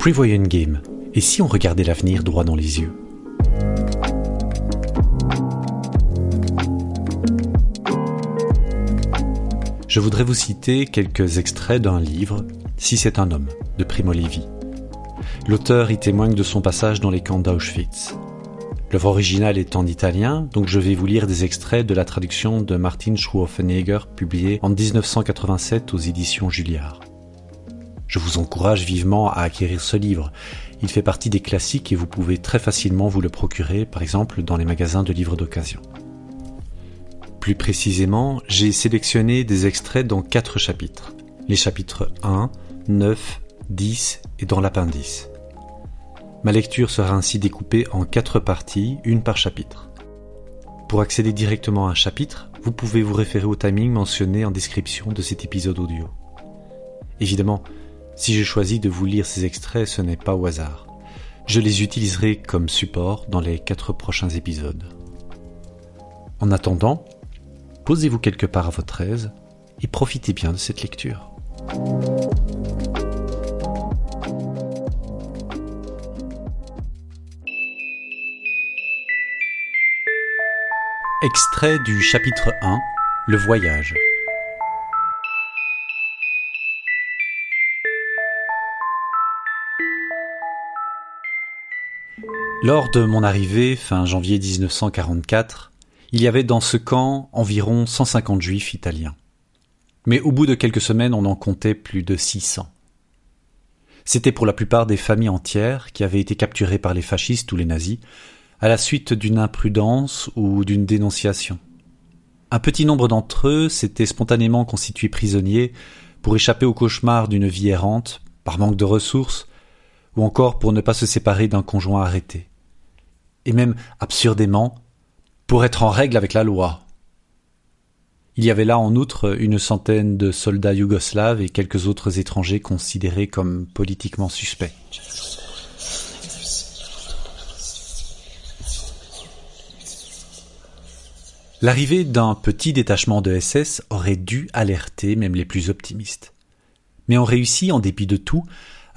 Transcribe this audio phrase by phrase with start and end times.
[0.00, 0.80] Prevoyant Game.
[1.12, 2.90] Et si on regardait l'avenir droit dans les yeux?
[9.88, 12.46] Je voudrais vous citer quelques extraits d'un livre,
[12.78, 14.46] Si c'est un homme, de Primo Levi.
[15.46, 18.16] L'auteur y témoigne de son passage dans les camps d'Auschwitz.
[18.92, 22.62] L'œuvre originale est en italien, donc je vais vous lire des extraits de la traduction
[22.62, 27.00] de Martin Schroeffenegger publiée en 1987 aux éditions Julliard.
[28.10, 30.32] Je vous encourage vivement à acquérir ce livre.
[30.82, 34.42] Il fait partie des classiques et vous pouvez très facilement vous le procurer, par exemple
[34.42, 35.80] dans les magasins de livres d'occasion.
[37.38, 41.14] Plus précisément, j'ai sélectionné des extraits dans quatre chapitres.
[41.46, 42.50] Les chapitres 1,
[42.88, 45.28] 9, 10 et dans l'appendice.
[46.42, 49.88] Ma lecture sera ainsi découpée en quatre parties, une par chapitre.
[50.88, 55.12] Pour accéder directement à un chapitre, vous pouvez vous référer au timing mentionné en description
[55.12, 56.08] de cet épisode audio.
[57.20, 57.62] Évidemment,
[58.20, 60.86] si j'ai choisi de vous lire ces extraits, ce n'est pas au hasard.
[61.46, 64.84] Je les utiliserai comme support dans les quatre prochains épisodes.
[66.38, 67.02] En attendant,
[67.86, 69.32] posez-vous quelque part à votre aise
[69.80, 71.30] et profitez bien de cette lecture.
[81.22, 82.78] Extrait du chapitre 1
[83.28, 83.94] Le voyage.
[92.62, 95.72] Lors de mon arrivée, fin janvier 1944,
[96.12, 99.14] il y avait dans ce camp environ 150 juifs italiens.
[100.04, 102.70] Mais au bout de quelques semaines, on en comptait plus de 600.
[104.04, 107.56] C'était pour la plupart des familles entières qui avaient été capturées par les fascistes ou
[107.56, 107.96] les nazis,
[108.60, 111.58] à la suite d'une imprudence ou d'une dénonciation.
[112.50, 115.72] Un petit nombre d'entre eux s'étaient spontanément constitués prisonniers
[116.20, 119.48] pour échapper au cauchemar d'une vie errante, par manque de ressources,
[120.14, 122.49] ou encore pour ne pas se séparer d'un conjoint arrêté.
[123.50, 124.76] Et même, absurdément,
[125.48, 126.86] pour être en règle avec la loi.
[128.36, 132.60] Il y avait là en outre une centaine de soldats yougoslaves et quelques autres étrangers
[132.60, 134.70] considérés comme politiquement suspects.
[141.60, 146.34] L'arrivée d'un petit détachement de SS aurait dû alerter même les plus optimistes.
[147.08, 148.44] Mais on réussit, en dépit de tout,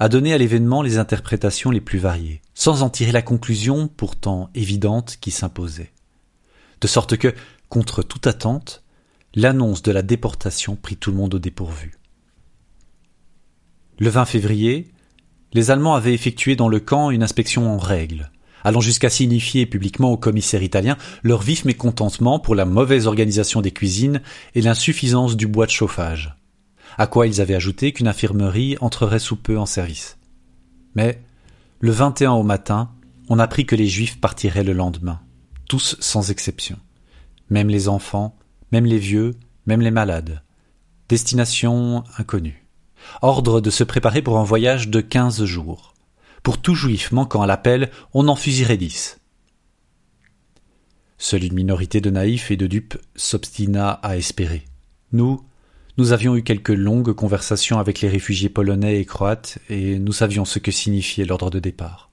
[0.04, 4.50] à donner à l'événement les interprétations les plus variées, sans en tirer la conclusion pourtant
[4.54, 5.94] évidente qui s'imposait
[6.82, 7.34] de sorte que,
[7.70, 8.82] contre toute attente,
[9.34, 11.94] l'annonce de la déportation prit tout le monde au dépourvu.
[13.98, 14.92] Le 20 février,
[15.54, 18.30] les Allemands avaient effectué dans le camp une inspection en règle,
[18.64, 23.70] allant jusqu'à signifier publiquement au commissaire italien leur vif mécontentement pour la mauvaise organisation des
[23.70, 24.20] cuisines
[24.54, 26.36] et l'insuffisance du bois de chauffage,
[26.98, 30.18] à quoi ils avaient ajouté qu'une infirmerie entrerait sous peu en service.
[30.94, 31.22] Mais,
[31.80, 32.90] le 21 au matin,
[33.28, 35.20] on apprit que les Juifs partiraient le lendemain
[35.68, 36.78] tous sans exception.
[37.50, 38.36] Même les enfants,
[38.72, 39.34] même les vieux,
[39.66, 40.42] même les malades.
[41.08, 42.66] Destination inconnue.
[43.22, 45.94] Ordre de se préparer pour un voyage de quinze jours.
[46.42, 49.20] Pour tout juif manquant à l'appel, on en fusillerait dix.
[51.18, 54.64] Seule une minorité de naïfs et de dupes s'obstina à espérer.
[55.12, 55.44] Nous,
[55.96, 60.44] nous avions eu quelques longues conversations avec les réfugiés polonais et croates, et nous savions
[60.44, 62.10] ce que signifiait l'ordre de départ.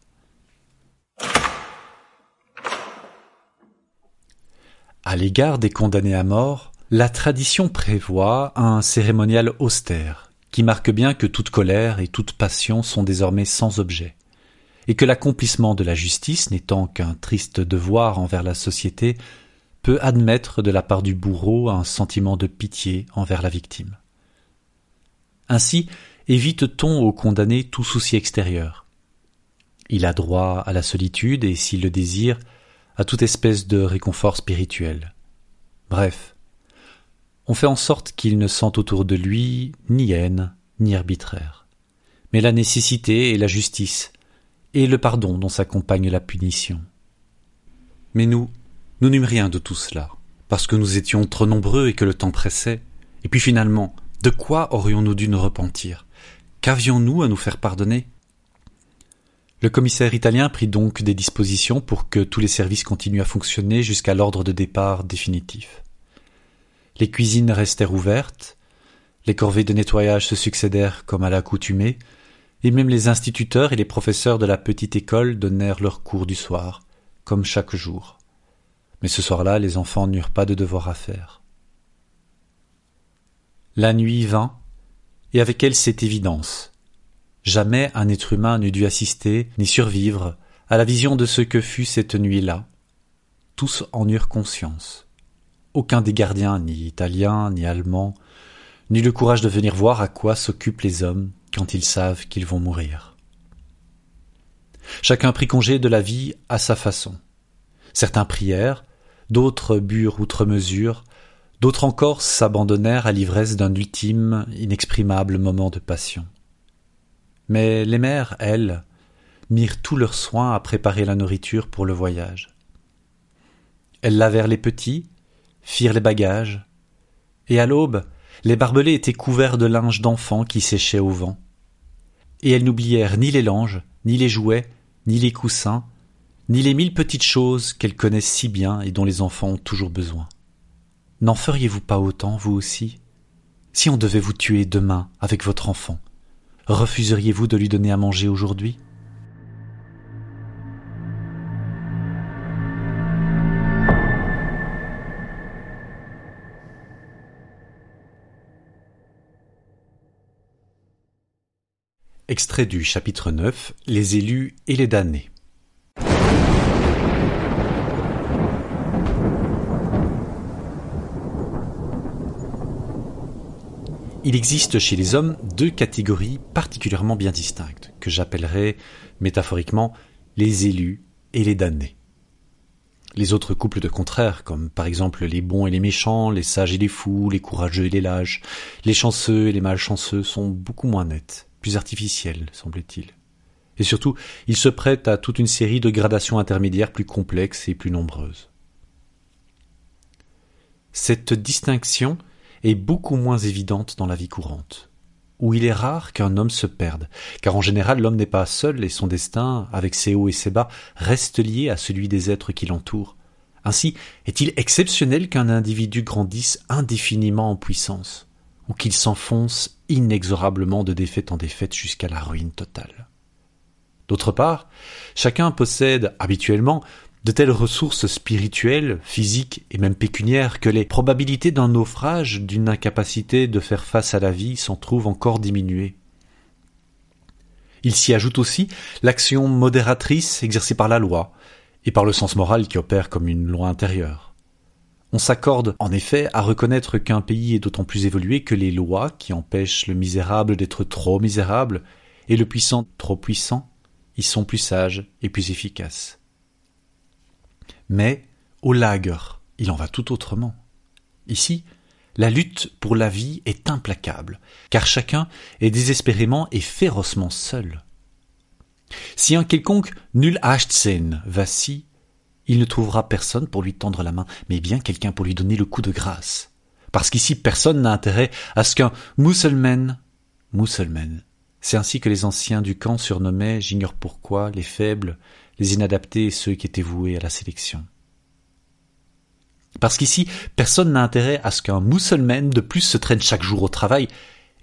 [5.04, 11.16] À l'égard des condamnés à mort, la tradition prévoit un cérémonial austère, qui marque bien
[11.16, 14.16] que toute colère et toute passion sont désormais sans objet,
[14.88, 19.18] et que l'accomplissement de la justice n'étant qu'un triste devoir envers la société,
[19.82, 23.98] peut admettre de la part du bourreau un sentiment de pitié envers la victime.
[25.50, 25.88] Ainsi
[26.28, 28.86] évite-t-on au condamné tout souci extérieur.
[29.90, 32.40] Il a droit à la solitude et, s'il le désire,
[32.96, 35.14] à toute espèce de réconfort spirituel.
[35.90, 36.36] Bref,
[37.48, 41.68] on fait en sorte qu'il ne sente autour de lui ni haine, ni arbitraire,
[42.32, 44.14] mais la nécessité et la justice,
[44.74, 46.80] et le pardon dont s'accompagne la punition.
[48.14, 48.50] Mais nous,
[49.02, 50.10] nous n'eûmes rien de tout cela,
[50.48, 52.82] parce que nous étions trop nombreux et que le temps pressait.
[53.24, 56.06] Et puis finalement, de quoi aurions-nous dû nous repentir?
[56.62, 58.08] Qu'avions-nous à nous faire pardonner?
[59.62, 63.82] Le commissaire italien prit donc des dispositions pour que tous les services continuent à fonctionner
[63.82, 65.84] jusqu'à l'ordre de départ définitif.
[67.00, 68.58] Les cuisines restèrent ouvertes,
[69.26, 71.98] les corvées de nettoyage se succédèrent comme à l'accoutumée,
[72.64, 76.36] et même les instituteurs et les professeurs de la petite école donnèrent leurs cours du
[76.36, 76.84] soir,
[77.24, 78.21] comme chaque jour.
[79.02, 81.42] Mais ce soir-là, les enfants n'eurent pas de devoir à faire.
[83.76, 84.58] La nuit vint,
[85.34, 86.72] et avec elle cette évidence.
[87.44, 90.38] Jamais un être humain n'eût dû assister, ni survivre,
[90.70, 92.68] à la vision de ce que fut cette nuit-là.
[93.56, 95.08] Tous en eurent conscience.
[95.74, 98.14] Aucun des gardiens, ni italien, ni allemand,
[98.90, 102.46] n'eut le courage de venir voir à quoi s'occupent les hommes quand ils savent qu'ils
[102.46, 103.16] vont mourir.
[105.02, 107.16] Chacun prit congé de la vie à sa façon.
[107.94, 108.84] Certains prièrent,
[109.32, 111.06] d'autres burent outre mesure,
[111.62, 116.26] d'autres encore s'abandonnèrent à l'ivresse d'un ultime, inexprimable moment de passion.
[117.48, 118.84] Mais les mères, elles,
[119.50, 122.50] mirent tous leurs soins à préparer la nourriture pour le voyage.
[124.02, 125.10] Elles lavèrent les petits,
[125.62, 126.68] firent les bagages,
[127.48, 128.04] et à l'aube,
[128.44, 131.38] les barbelés étaient couverts de linge d'enfants qui séchaient au vent.
[132.42, 134.70] Et elles n'oublièrent ni les langes, ni les jouets,
[135.08, 135.86] ni les coussins,
[136.50, 139.90] ni les mille petites choses qu'elles connaissent si bien et dont les enfants ont toujours
[139.90, 140.28] besoin.
[141.22, 143.00] N'en feriez-vous pas autant, vous aussi?
[143.74, 146.00] Si on devait vous tuer demain avec votre enfant,
[146.68, 148.78] refuseriez-vous de lui donner à manger aujourd'hui?
[162.28, 165.31] Extrait du chapitre 9 Les élus et les damnés.
[174.24, 178.78] Il existe chez les hommes deux catégories particulièrement bien distinctes, que j'appellerais
[179.20, 179.94] métaphoriquement
[180.38, 181.04] les élus
[181.34, 181.96] et les damnés.
[183.16, 186.74] Les autres couples de contraires, comme par exemple les bons et les méchants, les sages
[186.74, 188.42] et les fous, les courageux et les lâches,
[188.86, 193.08] les chanceux et les malchanceux, sont beaucoup moins nets plus artificiel, semble-t-il.
[193.78, 194.16] Et surtout,
[194.48, 198.50] il se prête à toute une série de gradations intermédiaires plus complexes et plus nombreuses.
[200.92, 202.18] Cette distinction
[202.64, 204.90] est beaucoup moins évidente dans la vie courante,
[205.40, 207.10] où il est rare qu'un homme se perde,
[207.42, 210.52] car en général l'homme n'est pas seul et son destin, avec ses hauts et ses
[210.52, 213.18] bas, reste lié à celui des êtres qui l'entourent.
[213.64, 218.28] Ainsi est-il exceptionnel qu'un individu grandisse indéfiniment en puissance
[218.70, 223.08] ou qu'il s'enfonce inexorablement de défaite en défaite jusqu'à la ruine totale?
[224.08, 224.68] D'autre part,
[225.16, 226.84] chacun possède habituellement
[227.24, 233.48] de telles ressources spirituelles, physiques et même pécuniaires que les probabilités d'un naufrage, d'une incapacité
[233.48, 235.96] de faire face à la vie s'en trouvent encore diminuées.
[237.84, 238.68] Il s'y ajoute aussi
[239.04, 241.34] l'action modératrice exercée par la loi,
[241.86, 244.34] et par le sens moral qui opère comme une loi intérieure.
[245.14, 249.10] On s'accorde en effet à reconnaître qu'un pays est d'autant plus évolué que les lois
[249.10, 251.84] qui empêchent le misérable d'être trop misérable
[252.30, 253.70] et le puissant trop puissant
[254.18, 256.21] y sont plus sages et plus efficaces.
[257.92, 258.24] Mais
[258.62, 259.18] au lager,
[259.58, 260.56] il en va tout autrement.
[261.28, 261.66] Ici,
[262.16, 264.40] la lutte pour la vie est implacable,
[264.70, 265.28] car chacun
[265.60, 267.84] est désespérément et férocement seul.
[269.18, 271.84] Si un quelconque nul Achtsen vacille,
[272.48, 275.58] il ne trouvera personne pour lui tendre la main, mais bien quelqu'un pour lui donner
[275.58, 276.52] le coup de grâce.
[276.94, 279.98] Parce qu'ici personne n'a intérêt à ce qu'un musulman,
[280.54, 281.20] musulman,
[281.62, 285.18] c'est ainsi que les anciens du camp surnommaient, j'ignore pourquoi, les faibles,
[285.66, 287.86] inadaptés ceux qui étaient voués à la sélection.
[289.80, 293.64] Parce qu'ici, personne n'a intérêt à ce qu'un musulman de plus se traîne chaque jour
[293.64, 294.08] au travail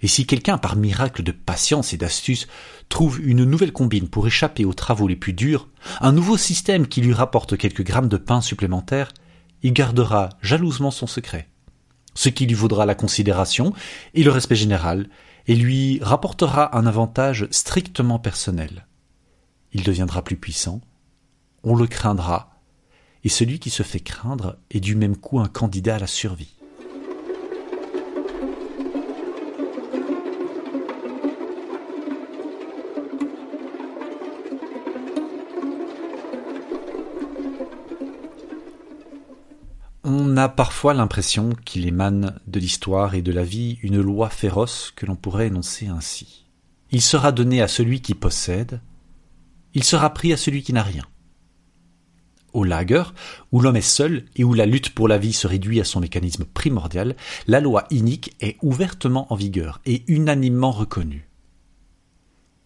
[0.01, 2.47] et si quelqu'un, par miracle de patience et d'astuce,
[2.87, 5.67] trouve une nouvelle combine pour échapper aux travaux les plus durs,
[5.99, 9.13] un nouveau système qui lui rapporte quelques grammes de pain supplémentaires,
[9.61, 11.49] il gardera jalousement son secret,
[12.15, 13.73] ce qui lui vaudra la considération
[14.13, 15.09] et le respect général,
[15.47, 18.85] et lui rapportera un avantage strictement personnel.
[19.73, 20.81] Il deviendra plus puissant,
[21.63, 22.59] on le craindra,
[23.23, 26.55] et celui qui se fait craindre est du même coup un candidat à la survie.
[40.03, 44.91] On a parfois l'impression qu'il émane de l'histoire et de la vie une loi féroce
[44.95, 46.45] que l'on pourrait énoncer ainsi.
[46.91, 48.81] Il sera donné à celui qui possède,
[49.73, 51.03] il sera pris à celui qui n'a rien.
[52.53, 53.03] Au lager,
[53.51, 55.99] où l'homme est seul et où la lutte pour la vie se réduit à son
[55.99, 57.15] mécanisme primordial,
[57.47, 61.29] la loi inique est ouvertement en vigueur et unanimement reconnue.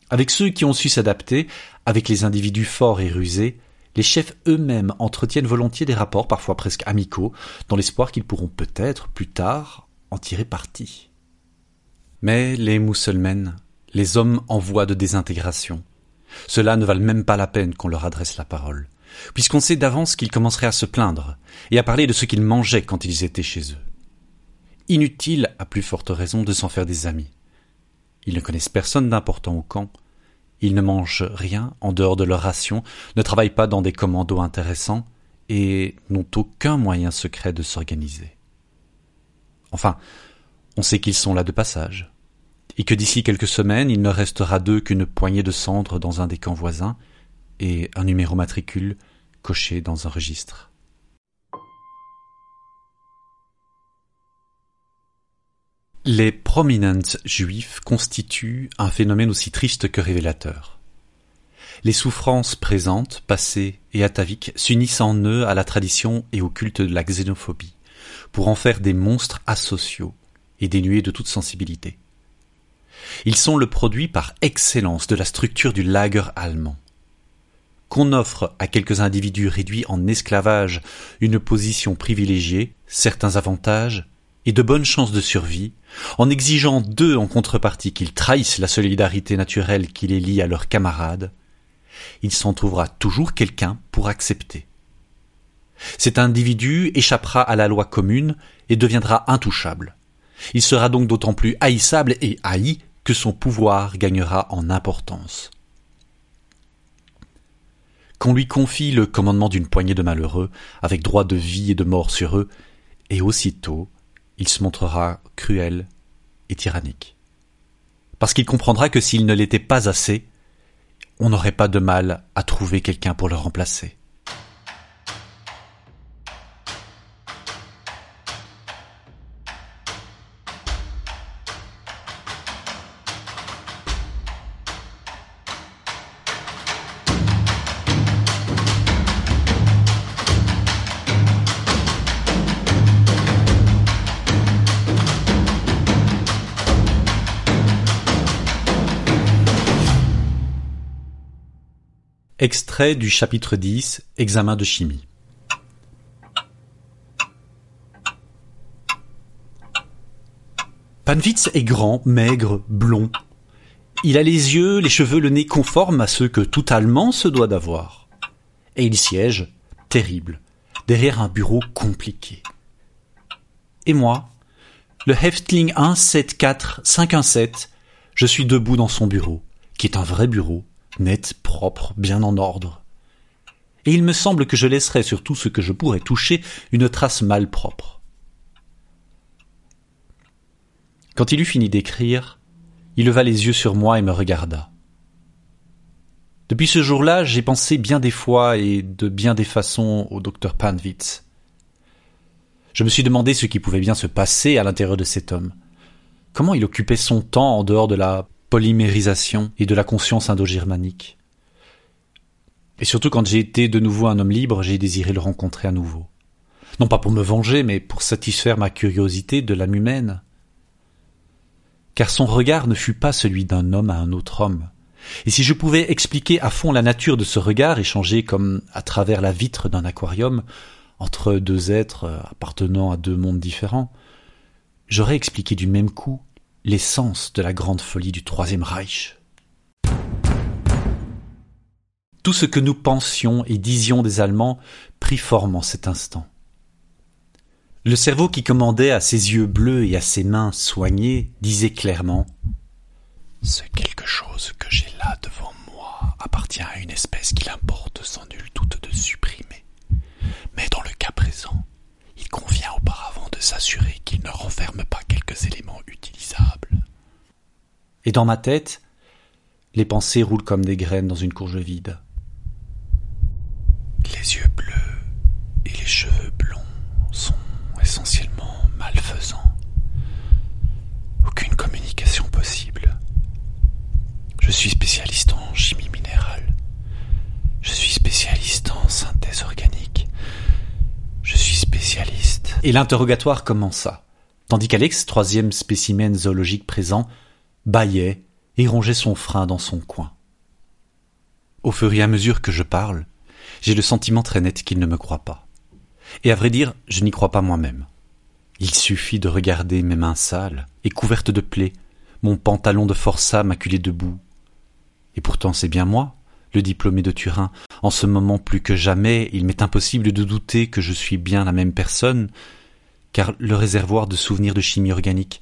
[0.10, 1.48] Avec ceux qui ont su s'adapter,
[1.86, 3.60] avec les individus forts et rusés,
[3.96, 7.34] les chefs eux-mêmes entretiennent volontiers des rapports parfois presque amicaux,
[7.68, 11.10] dans l'espoir qu'ils pourront peut-être, plus tard, en tirer parti.
[12.22, 13.54] Mais les musulmans,
[13.94, 15.84] les hommes en voie de désintégration,
[16.48, 18.88] ceux-là ne valent même pas la peine qu'on leur adresse la parole,
[19.34, 21.38] puisqu'on sait d'avance qu'ils commenceraient à se plaindre
[21.72, 23.84] et à parler de ce qu'ils mangeaient quand ils étaient chez eux.
[24.90, 27.32] Inutile, à plus forte raison, de s'en faire des amis.
[28.26, 29.92] Ils ne connaissent personne d'important au camp,
[30.62, 32.84] Ils ne mangent rien en dehors de leur ration,
[33.18, 35.06] ne travaillent pas dans des commandos intéressants
[35.50, 38.38] et n'ont aucun moyen secret de s'organiser.
[39.74, 39.98] Enfin,
[40.78, 42.13] on sait qu'ils sont là de passage,
[42.78, 46.28] et que d'ici quelques semaines il ne restera d'eux qu'une poignée de cendres dans un
[46.28, 46.98] des camps voisins
[47.60, 48.98] et un numéro matricule
[49.42, 50.72] coché dans un registre.
[56.06, 60.80] Les prominents juifs constituent un phénomène aussi triste que révélateur.
[61.86, 66.82] Les souffrances présentes, passées et ataviques s'unissent en eux à la tradition et au culte
[66.82, 67.76] de la xénophobie,
[68.34, 70.14] pour en faire des monstres asociaux
[70.60, 71.98] et dénués de toute sensibilité.
[73.26, 76.78] Ils sont le produit par excellence de la structure du lager allemand.
[77.90, 80.82] Qu'on offre à quelques individus réduits en esclavage
[81.22, 84.08] une position privilégiée, certains avantages,
[84.46, 85.74] et de bonnes chances de survie,
[86.18, 90.68] en exigeant d'eux en contrepartie qu'ils trahissent la solidarité naturelle qui les lie à leurs
[90.68, 91.32] camarades,
[92.22, 94.66] il s'en trouvera toujours quelqu'un pour accepter.
[95.98, 98.36] Cet individu échappera à la loi commune
[98.70, 99.96] et deviendra intouchable.
[100.54, 105.52] Il sera donc d'autant plus haïssable et haï que son pouvoir gagnera en importance.
[108.20, 110.50] Qu'on lui confie le commandement d'une poignée de malheureux,
[110.82, 112.48] avec droit de vie et de mort sur eux,
[113.10, 113.90] et aussitôt
[114.38, 115.88] il se montrera cruel
[116.50, 117.16] et tyrannique.
[118.20, 120.26] Parce qu'il comprendra que s'il ne l'était pas assez,
[121.20, 123.98] on n'aurait pas de mal à trouver quelqu'un pour le remplacer.
[152.40, 155.06] Extrait du chapitre 10, Examen de chimie.
[161.06, 163.12] Panwitz est grand, maigre, blond.
[164.04, 167.28] Il a les yeux, les cheveux, le nez conformes à ceux que tout Allemand se
[167.28, 168.08] doit d'avoir.
[168.78, 169.54] Et il siège,
[169.90, 170.42] terrible,
[170.88, 172.42] derrière un bureau compliqué.
[173.86, 174.28] Et moi,
[175.06, 177.70] le Heftling 174517,
[178.16, 179.44] je suis debout dans son bureau,
[179.78, 180.66] qui est un vrai bureau,
[181.00, 182.82] net, propre, bien en ordre.
[183.86, 186.90] Et il me semble que je laisserai sur tout ce que je pourrais toucher une
[186.90, 188.02] trace malpropre.
[191.16, 192.40] Quand il eut fini d'écrire,
[192.96, 194.72] il leva les yeux sur moi et me regarda.
[196.50, 200.56] Depuis ce jour-là, j'ai pensé bien des fois et de bien des façons au docteur
[200.56, 201.26] Panwitz.
[202.74, 205.54] Je me suis demandé ce qui pouvait bien se passer à l'intérieur de cet homme.
[206.34, 211.18] Comment il occupait son temps en dehors de la polymérisation et de la conscience indo-germanique.
[212.78, 215.72] Et surtout quand j'ai été de nouveau un homme libre, j'ai désiré le rencontrer à
[215.72, 216.06] nouveau.
[216.80, 220.22] Non pas pour me venger, mais pour satisfaire ma curiosité de l'âme humaine.
[221.96, 224.70] Car son regard ne fut pas celui d'un homme à un autre homme.
[225.26, 228.84] Et si je pouvais expliquer à fond la nature de ce regard échangé comme à
[228.84, 230.44] travers la vitre d'un aquarium
[231.00, 233.92] entre deux êtres appartenant à deux mondes différents,
[234.88, 236.22] j'aurais expliqué du même coup
[236.66, 239.18] l'essence de la grande folie du Troisième Reich.
[242.24, 244.60] Tout ce que nous pensions et disions des Allemands
[245.02, 246.26] prit forme en cet instant.
[247.84, 252.26] Le cerveau qui commandait à ses yeux bleus et à ses mains soignées disait clairement
[253.42, 258.26] Ce quelque chose que j'ai là devant moi appartient à une espèce qu'il importe sans
[258.30, 259.66] nul doute de supprimer.
[260.56, 261.66] Mais dans le cas présent,
[262.34, 266.84] convient auparavant de s'assurer qu'il ne renferme pas quelques éléments utilisables.
[268.06, 268.82] Et dans ma tête,
[269.76, 272.00] les pensées roulent comme des graines dans une courge vide.
[274.06, 274.98] Les yeux bleus
[275.66, 276.70] et les cheveux blonds
[277.12, 277.36] sont
[277.80, 279.54] essentiellement malfaisants.
[281.28, 282.98] Aucune communication possible.
[284.42, 286.56] Je suis spécialiste en chimie minérale.
[287.62, 290.08] Je suis spécialiste en synthèse organique.
[291.24, 292.53] Je suis spécialiste.
[292.66, 294.06] Et l'interrogatoire commença,
[294.48, 297.10] tandis qu'Alex, troisième spécimen zoologique présent,
[297.66, 298.24] bâillait
[298.56, 300.14] et rongeait son frein dans son coin.
[301.64, 303.06] Au fur et à mesure que je parle,
[303.62, 305.46] j'ai le sentiment très net qu'il ne me croit pas.
[306.24, 307.86] Et à vrai dire, je n'y crois pas moi-même.
[308.62, 311.74] Il suffit de regarder mes mains sales et couvertes de plaies,
[312.22, 314.18] mon pantalon de forçat maculé de boue.
[315.18, 316.16] Et pourtant c'est bien moi,
[316.54, 317.52] le diplômé de Turin.
[317.82, 321.44] En ce moment plus que jamais, il m'est impossible de douter que je suis bien
[321.44, 322.30] la même personne,
[323.12, 325.42] car le réservoir de souvenirs de chimie organique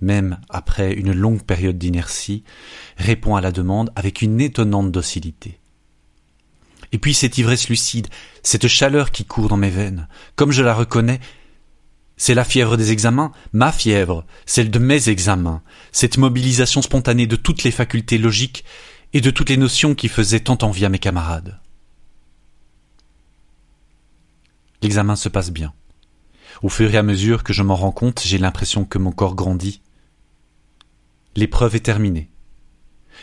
[0.00, 2.44] même après une longue période d'inertie,
[2.96, 5.58] répond à la demande avec une étonnante docilité.
[6.92, 8.08] Et puis cette ivresse lucide,
[8.42, 11.20] cette chaleur qui court dans mes veines, comme je la reconnais,
[12.16, 15.62] c'est la fièvre des examens, ma fièvre, celle de mes examens,
[15.92, 18.64] cette mobilisation spontanée de toutes les facultés logiques
[19.12, 21.58] et de toutes les notions qui faisaient tant envie à mes camarades.
[24.82, 25.74] L'examen se passe bien.
[26.62, 29.34] Au fur et à mesure que je m'en rends compte, j'ai l'impression que mon corps
[29.34, 29.82] grandit.
[31.36, 32.30] L'épreuve est terminée.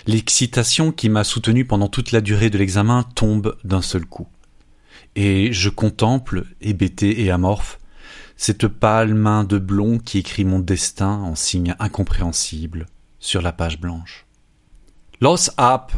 [0.06, 4.28] L'excitation qui m'a soutenu pendant toute la durée de l'examen tombe d'un seul coup.
[5.16, 7.80] Et je contemple, hébété et amorphe,
[8.36, 12.86] cette pâle main de blond qui écrit mon destin en signe incompréhensible
[13.20, 14.27] sur la page blanche.
[15.20, 15.92] Los ab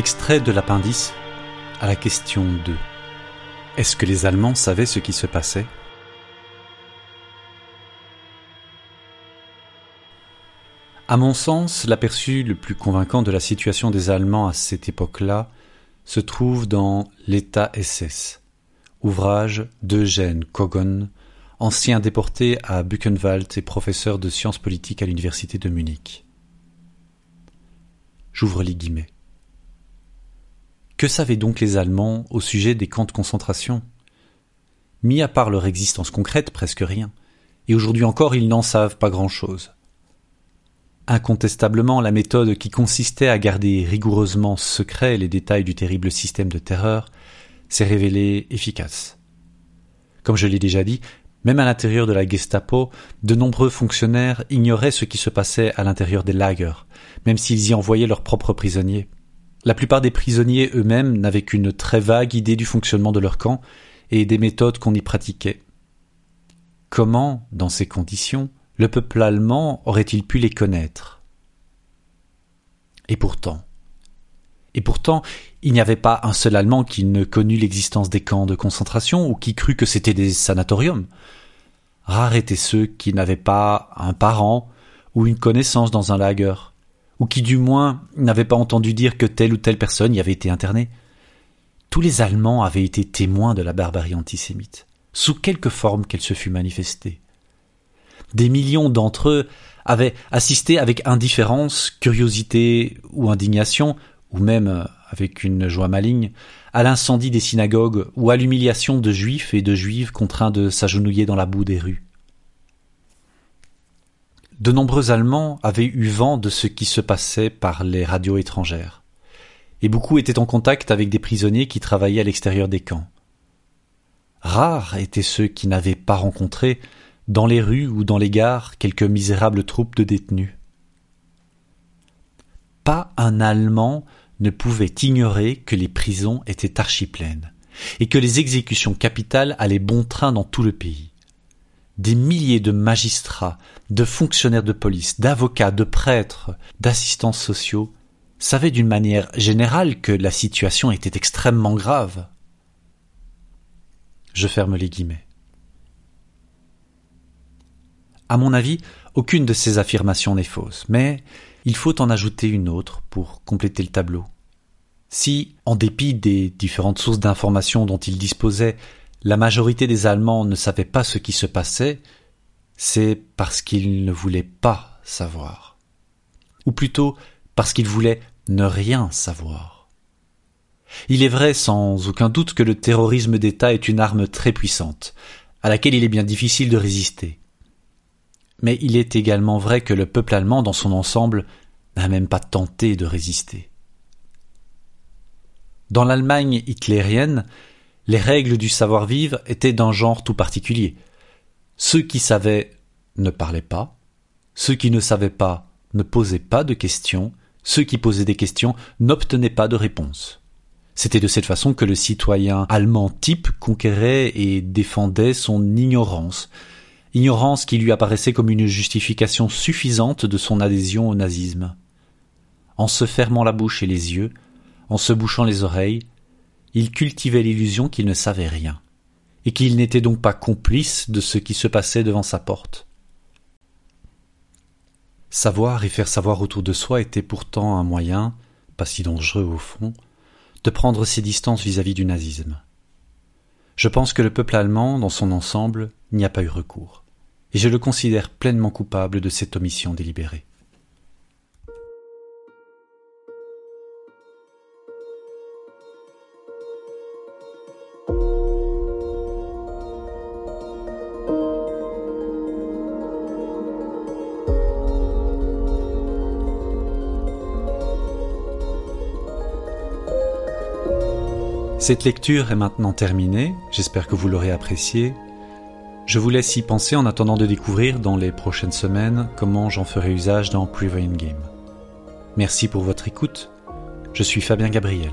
[0.00, 1.12] Extrait de l'appendice
[1.82, 2.74] à la question 2.
[3.76, 5.66] Est-ce que les Allemands savaient ce qui se passait?
[11.06, 15.50] À mon sens, l'aperçu le plus convaincant de la situation des Allemands à cette époque-là
[16.06, 18.40] se trouve dans L'État SS,
[19.02, 21.10] ouvrage d'Eugène Kogon,
[21.58, 26.24] ancien déporté à Buchenwald et professeur de sciences politiques à l'université de Munich.
[28.32, 29.08] J'ouvre les guillemets.
[31.00, 33.80] Que savaient donc les Allemands au sujet des camps de concentration?
[35.02, 37.10] Mis à part leur existence concrète, presque rien.
[37.68, 39.72] Et aujourd'hui encore, ils n'en savent pas grand-chose.
[41.06, 46.58] Incontestablement, la méthode qui consistait à garder rigoureusement secret les détails du terrible système de
[46.58, 47.06] terreur
[47.70, 49.18] s'est révélée efficace.
[50.22, 51.00] Comme je l'ai déjà dit,
[51.44, 52.90] même à l'intérieur de la Gestapo,
[53.22, 56.84] de nombreux fonctionnaires ignoraient ce qui se passait à l'intérieur des lagers,
[57.24, 59.08] même s'ils y envoyaient leurs propres prisonniers.
[59.64, 63.60] La plupart des prisonniers eux-mêmes n'avaient qu'une très vague idée du fonctionnement de leur camp
[64.10, 65.62] et des méthodes qu'on y pratiquait.
[66.88, 71.20] Comment, dans ces conditions, le peuple allemand aurait-il pu les connaître?
[73.08, 73.64] Et pourtant,
[74.74, 75.22] et pourtant,
[75.62, 79.28] il n'y avait pas un seul Allemand qui ne connût l'existence des camps de concentration
[79.28, 81.06] ou qui crût que c'étaient des sanatoriums.
[82.04, 84.68] Rares étaient ceux qui n'avaient pas un parent
[85.14, 86.54] ou une connaissance dans un lager
[87.20, 90.32] ou qui du moins n'avaient pas entendu dire que telle ou telle personne y avait
[90.32, 90.88] été internée.
[91.90, 96.34] Tous les Allemands avaient été témoins de la barbarie antisémite, sous quelque forme qu'elle se
[96.34, 97.20] fût manifestée.
[98.32, 99.48] Des millions d'entre eux
[99.84, 103.96] avaient assisté avec indifférence, curiosité ou indignation,
[104.30, 106.30] ou même avec une joie maligne,
[106.72, 111.26] à l'incendie des synagogues ou à l'humiliation de juifs et de juives contraints de s'agenouiller
[111.26, 112.04] dans la boue des rues
[114.60, 119.02] de nombreux Allemands avaient eu vent de ce qui se passait par les radios étrangères,
[119.80, 123.06] et beaucoup étaient en contact avec des prisonniers qui travaillaient à l'extérieur des camps.
[124.42, 126.78] Rares étaient ceux qui n'avaient pas rencontré,
[127.26, 130.54] dans les rues ou dans les gares, quelques misérables troupes de détenus.
[132.84, 134.04] Pas un Allemand
[134.40, 137.52] ne pouvait ignorer que les prisons étaient archipleines,
[137.98, 141.09] et que les exécutions capitales allaient bon train dans tout le pays
[142.00, 143.58] des milliers de magistrats,
[143.90, 147.92] de fonctionnaires de police, d'avocats, de prêtres, d'assistants sociaux
[148.38, 152.26] savaient d'une manière générale que la situation était extrêmement grave.
[154.32, 155.26] Je ferme les guillemets.
[158.30, 158.78] À mon avis,
[159.14, 161.22] aucune de ces affirmations n'est fausse, mais
[161.66, 164.24] il faut en ajouter une autre pour compléter le tableau.
[165.10, 168.78] Si, en dépit des différentes sources d'informations dont il disposait,
[169.22, 172.00] la majorité des Allemands ne savaient pas ce qui se passait,
[172.76, 175.78] c'est parce qu'ils ne voulaient pas savoir.
[176.66, 177.16] Ou plutôt
[177.54, 179.88] parce qu'ils voulaient ne rien savoir.
[181.08, 185.14] Il est vrai sans aucun doute que le terrorisme d'État est une arme très puissante,
[185.62, 187.38] à laquelle il est bien difficile de résister.
[188.62, 191.46] Mais il est également vrai que le peuple allemand dans son ensemble
[191.96, 193.70] n'a même pas tenté de résister.
[195.90, 197.44] Dans l'Allemagne hitlérienne,
[198.10, 200.96] les règles du savoir-vivre étaient d'un genre tout particulier.
[201.76, 202.72] Ceux qui savaient
[203.16, 204.00] ne parlaient pas,
[204.56, 207.30] ceux qui ne savaient pas ne posaient pas de questions,
[207.62, 210.40] ceux qui posaient des questions n'obtenaient pas de réponse.
[210.96, 216.50] C'était de cette façon que le citoyen allemand type conquérait et défendait son ignorance,
[217.14, 221.76] ignorance qui lui apparaissait comme une justification suffisante de son adhésion au nazisme.
[222.76, 224.32] En se fermant la bouche et les yeux,
[224.88, 226.00] en se bouchant les oreilles,
[226.74, 228.80] il cultivait l'illusion qu'il ne savait rien,
[229.44, 232.86] et qu'il n'était donc pas complice de ce qui se passait devant sa porte.
[235.30, 238.34] Savoir et faire savoir autour de soi était pourtant un moyen,
[238.76, 239.92] pas si dangereux au fond,
[240.64, 242.60] de prendre ses distances vis-à-vis du nazisme.
[243.76, 247.04] Je pense que le peuple allemand, dans son ensemble, n'y a pas eu recours,
[247.52, 250.44] et je le considère pleinement coupable de cette omission délibérée.
[271.80, 275.14] Cette lecture est maintenant terminée, j'espère que vous l'aurez appréciée.
[276.04, 279.84] Je vous laisse y penser en attendant de découvrir dans les prochaines semaines comment j'en
[279.84, 281.40] ferai usage dans Prevail Game.
[282.36, 283.50] Merci pour votre écoute,
[284.12, 285.12] je suis Fabien Gabriel.